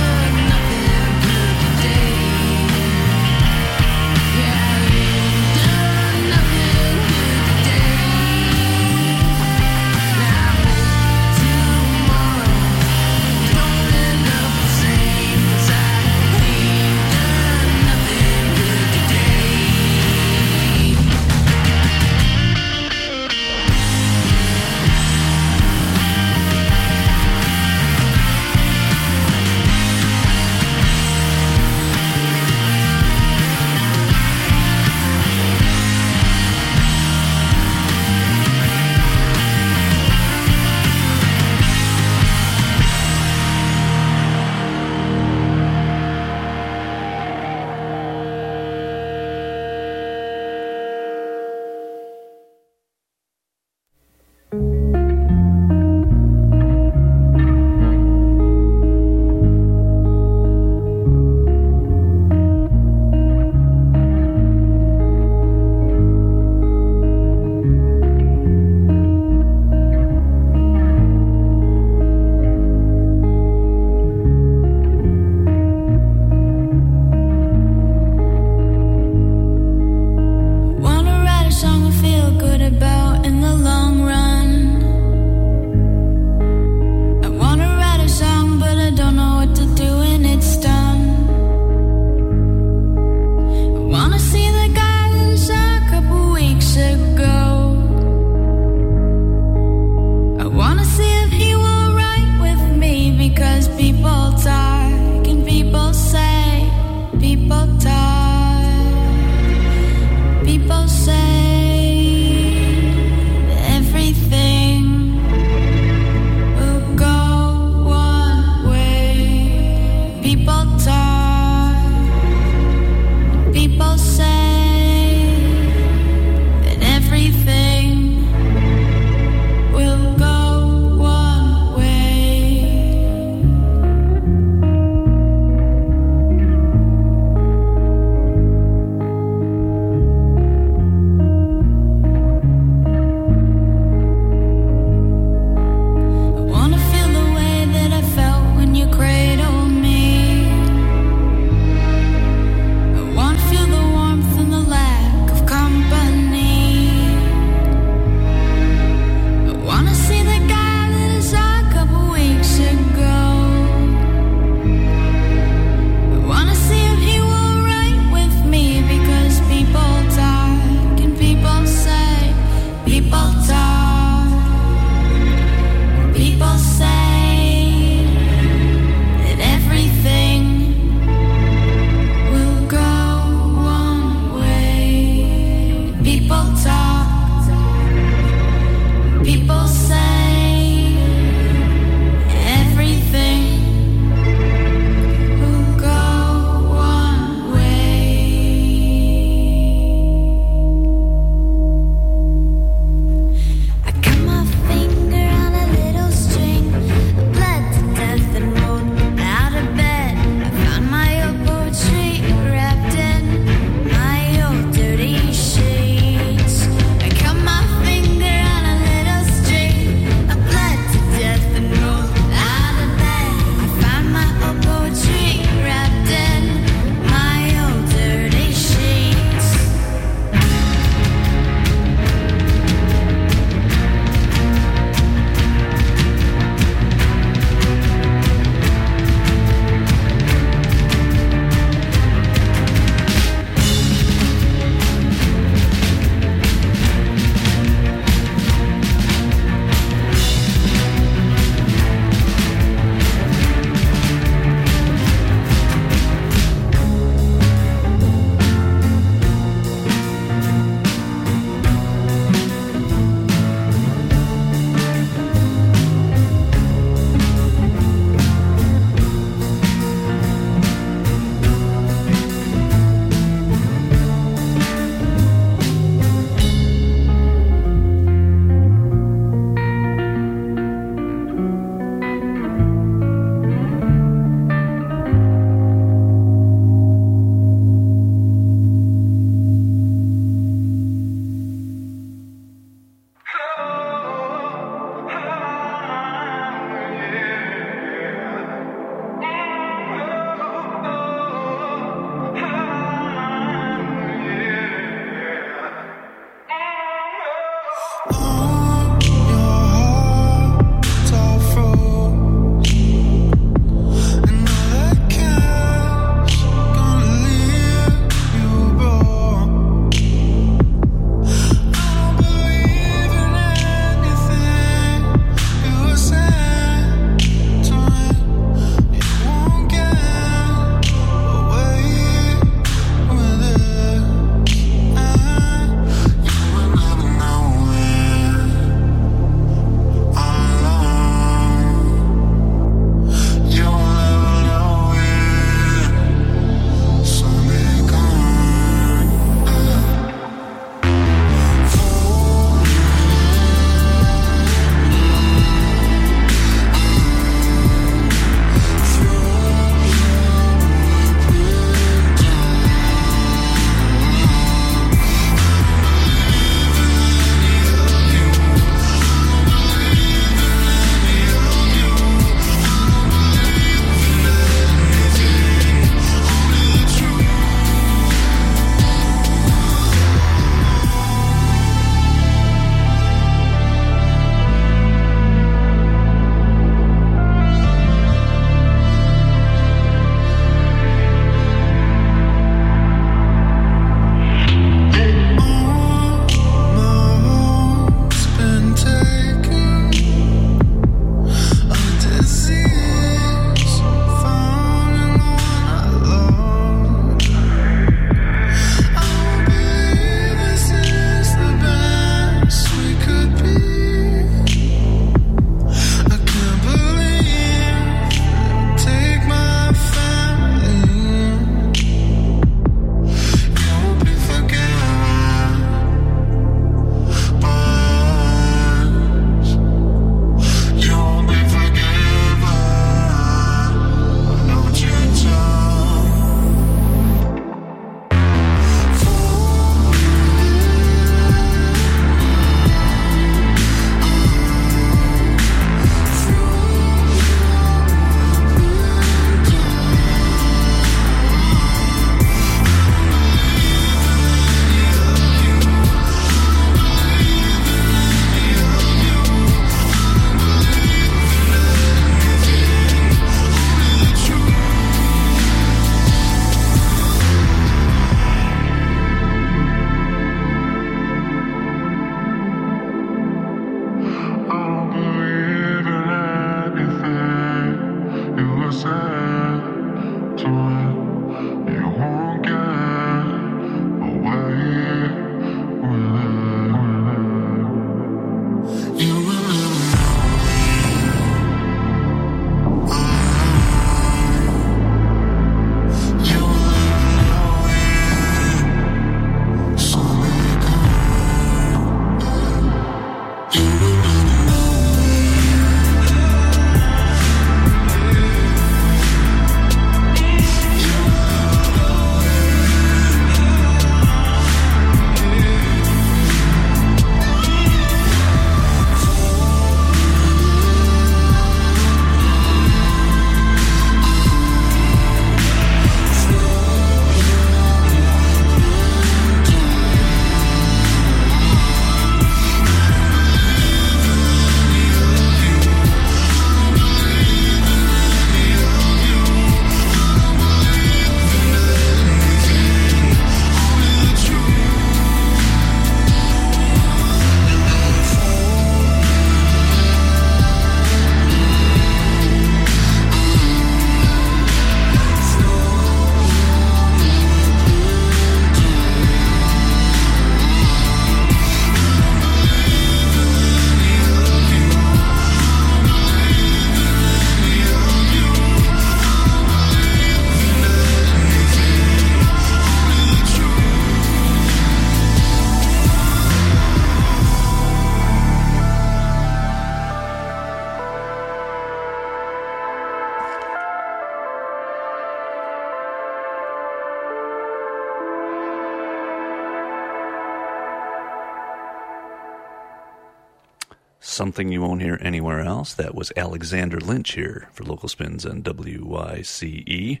[594.16, 595.74] Something you won't hear anywhere else.
[595.74, 600.00] That was Alexander Lynch here for Local Spins on WYCE,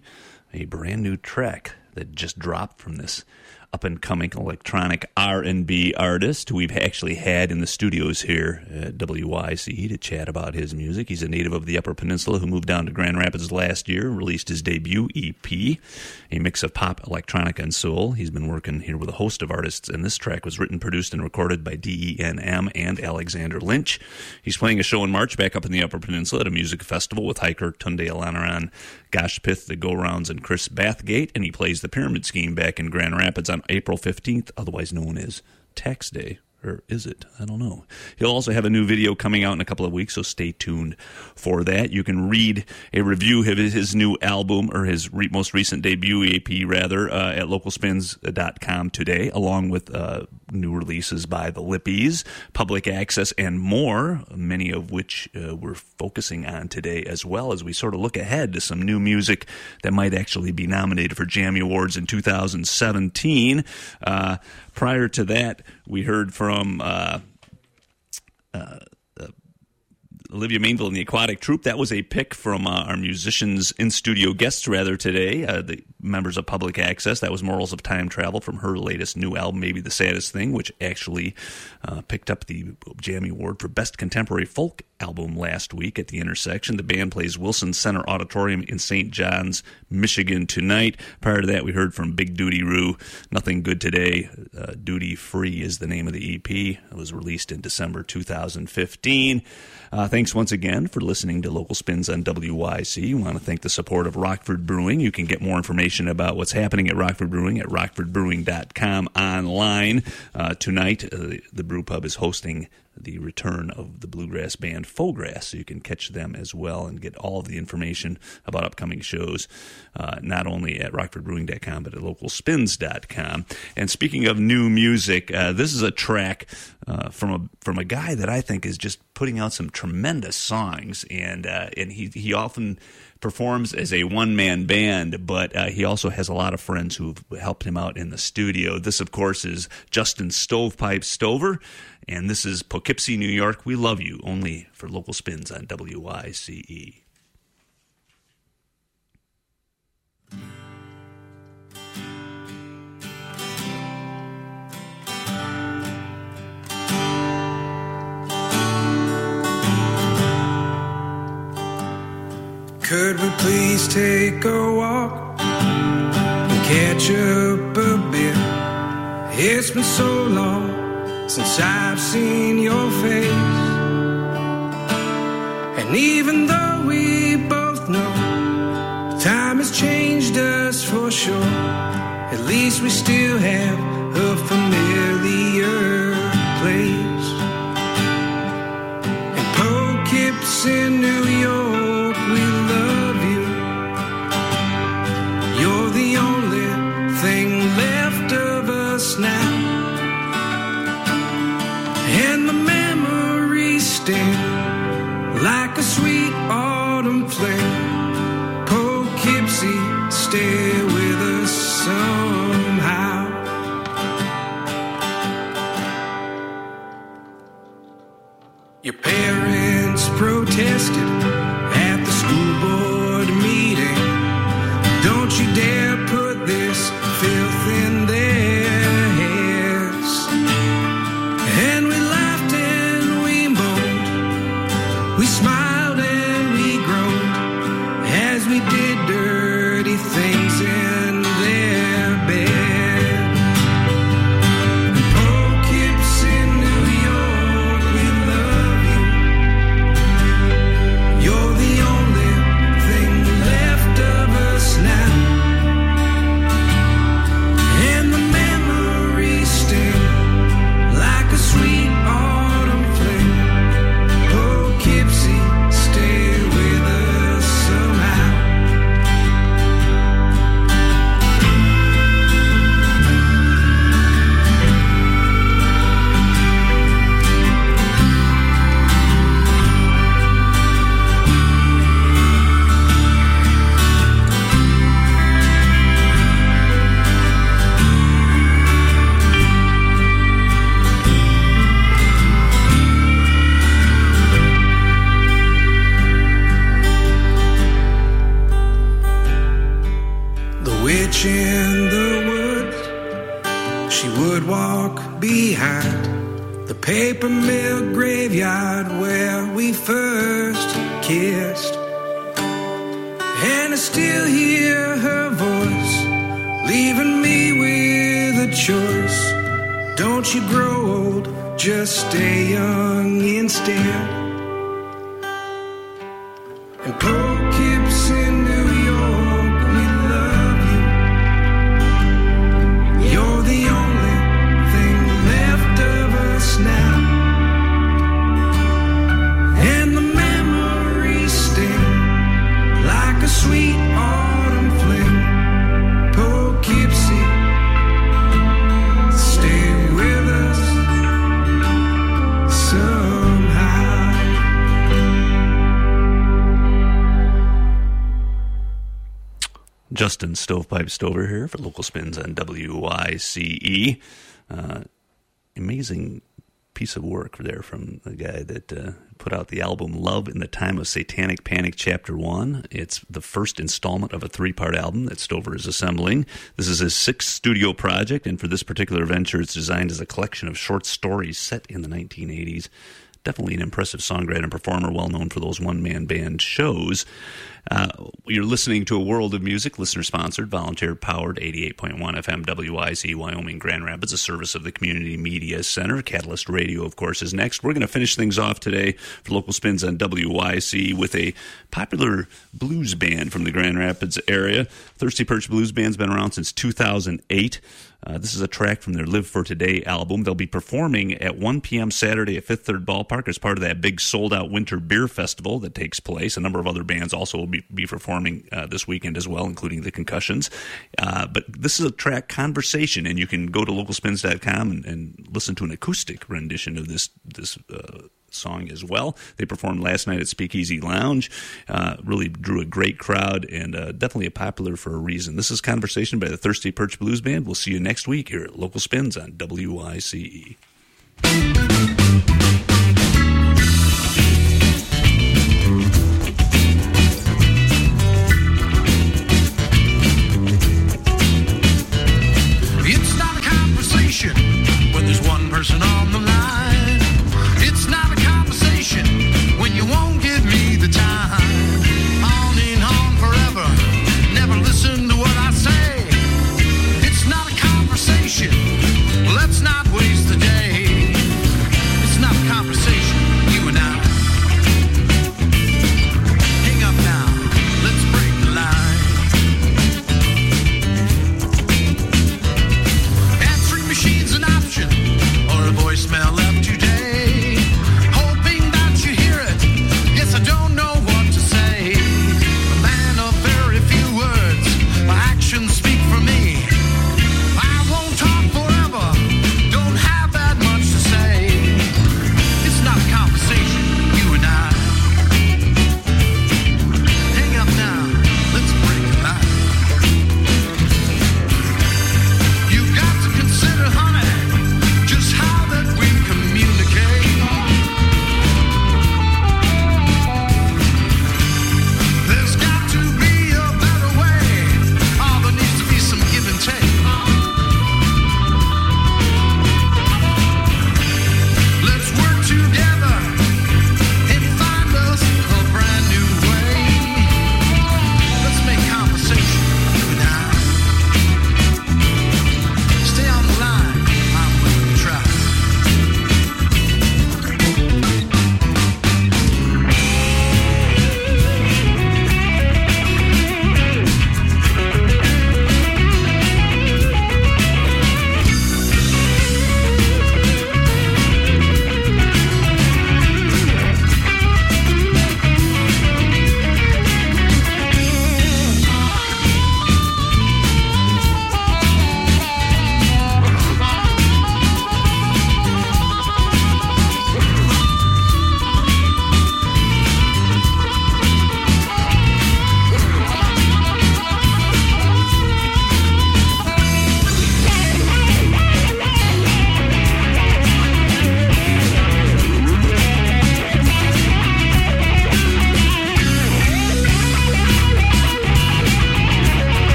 [0.54, 3.24] a brand new track that just dropped from this
[3.76, 9.90] up and coming electronic R&B artist we've actually had in the studios here at WYCE
[9.90, 11.10] to chat about his music.
[11.10, 14.08] He's a native of the Upper Peninsula who moved down to Grand Rapids last year,
[14.08, 15.78] released his debut EP,
[16.32, 18.12] a mix of pop, electronic, and soul.
[18.12, 21.12] He's been working here with a host of artists, and this track was written, produced,
[21.12, 24.00] and recorded by DENM and Alexander Lynch.
[24.42, 26.82] He's playing a show in March back up in the Upper Peninsula at a music
[26.82, 28.70] festival with hiker Tunde Olaniran,
[29.10, 32.80] Gosh Pith, the Go Rounds, and Chris Bathgate, and he plays the Pyramid Scheme back
[32.80, 35.42] in Grand Rapids on April 15th, otherwise known as
[35.74, 36.38] Tax Day.
[36.64, 37.24] Or is it?
[37.38, 37.84] I don't know.
[38.16, 40.52] He'll also have a new video coming out in a couple of weeks, so stay
[40.52, 40.96] tuned
[41.34, 41.92] for that.
[41.92, 46.24] You can read a review of his, new album, or his re- most recent debut
[46.24, 52.88] EP, rather, uh, at localspins.com today, along with uh, new releases by the Lippies, Public
[52.88, 57.72] Access, and more, many of which uh, we're focusing on today, as well as we
[57.72, 59.46] sort of look ahead to some new music
[59.82, 63.64] that might actually be nominated for Jammie Awards in 2017.
[64.02, 64.36] Uh,
[64.74, 66.80] prior to that, we heard from.
[66.80, 67.20] Uh,
[68.54, 68.78] uh,
[70.32, 71.62] Olivia Mainville and the Aquatic Troupe.
[71.62, 75.84] That was a pick from uh, our musicians in studio guests, rather, today, uh, the
[76.00, 77.20] members of Public Access.
[77.20, 80.52] That was Morals of Time Travel from her latest new album, Maybe the Saddest Thing,
[80.52, 81.34] which actually
[81.84, 82.64] uh, picked up the
[83.00, 86.76] Jammie Award for Best Contemporary Folk Album last week at the intersection.
[86.76, 89.10] The band plays Wilson Center Auditorium in St.
[89.10, 90.96] John's, Michigan tonight.
[91.20, 92.96] Prior to that, we heard from Big Dudee Roo,
[93.30, 94.30] Nothing Good Today.
[94.56, 96.50] Uh, Duty Free is the name of the EP.
[96.50, 99.42] It was released in December 2015.
[99.92, 103.02] Uh, thanks once again for listening to Local Spins on WYC.
[103.02, 104.98] We want to thank the support of Rockford Brewing.
[104.98, 110.02] You can get more information about what's happening at Rockford Brewing at rockfordbrewing.com online.
[110.34, 115.48] Uh, tonight, uh, the brew pub is hosting the return of the bluegrass band Fograss,
[115.48, 119.48] so you can catch them as well and get all the information about upcoming shows,
[119.94, 123.46] uh, not only at rockfordbrewing.com, but at localspins.com.
[123.76, 126.46] And speaking of new music, uh, this is a track
[126.86, 130.36] uh, from a from a guy that I think is just putting out some tremendous
[130.36, 132.78] songs, and uh, and he he often
[133.20, 136.96] performs as a one man band, but uh, he also has a lot of friends
[136.96, 138.78] who've helped him out in the studio.
[138.78, 141.60] This, of course, is Justin Stovepipe Stover,
[142.08, 143.66] and this is Poughkeepsie, New York.
[143.66, 147.02] We love you, only for local spins on WYCE.
[162.82, 168.36] Could we please take a walk and catch up a bit?
[169.38, 170.65] It's been so long
[171.28, 173.66] since I've seen your face.
[175.78, 181.52] And even though we both know time has changed us for sure,
[182.34, 183.78] at least we still have
[184.16, 186.14] a familiar
[186.60, 187.28] place.
[189.56, 190.95] Poughkeepsie, New
[219.16, 221.15] parents protested
[360.46, 364.00] Stovepipe Stover here for Local Spins on WYCE.
[364.48, 364.82] Uh,
[365.56, 366.22] amazing
[366.72, 370.38] piece of work there from the guy that uh, put out the album Love in
[370.38, 372.66] the Time of Satanic Panic Chapter 1.
[372.70, 376.24] It's the first installment of a three part album that Stover is assembling.
[376.54, 380.06] This is his sixth studio project, and for this particular venture, it's designed as a
[380.06, 382.68] collection of short stories set in the 1980s.
[383.24, 387.04] Definitely an impressive songwriter and performer, well known for those one man band shows.
[387.68, 387.88] Uh,
[388.26, 393.58] you're listening to a world of music, listener sponsored, volunteer powered, 88.1 FM WIC Wyoming
[393.58, 396.00] Grand Rapids, a service of the Community Media Center.
[396.00, 397.64] Catalyst Radio, of course, is next.
[397.64, 398.92] We're going to finish things off today
[399.24, 401.34] for local spins on WYC with a
[401.72, 404.66] popular blues band from the Grand Rapids area.
[404.96, 407.60] Thirsty Perch Blues Band's been around since 2008.
[408.06, 410.22] Uh, this is a track from their Live for Today album.
[410.22, 411.90] They'll be performing at 1 p.m.
[411.90, 415.58] Saturday at Fifth Third Ballpark as part of that big sold out winter beer festival
[415.60, 416.36] that takes place.
[416.36, 419.46] A number of other bands also will be, be performing uh, this weekend as well,
[419.46, 420.50] including the Concussions.
[420.98, 425.28] Uh, but this is a track, Conversation, and you can go to localspins.com and, and
[425.32, 429.16] listen to an acoustic rendition of this, this uh, song as well.
[429.36, 431.30] They performed last night at Speakeasy Lounge.
[431.68, 435.36] Uh, really drew a great crowd and uh, definitely a popular for a reason.
[435.36, 437.46] This is Conversation by the Thirsty Perch Blues Band.
[437.46, 440.56] We'll see you next week here at Local Spins on WYCE.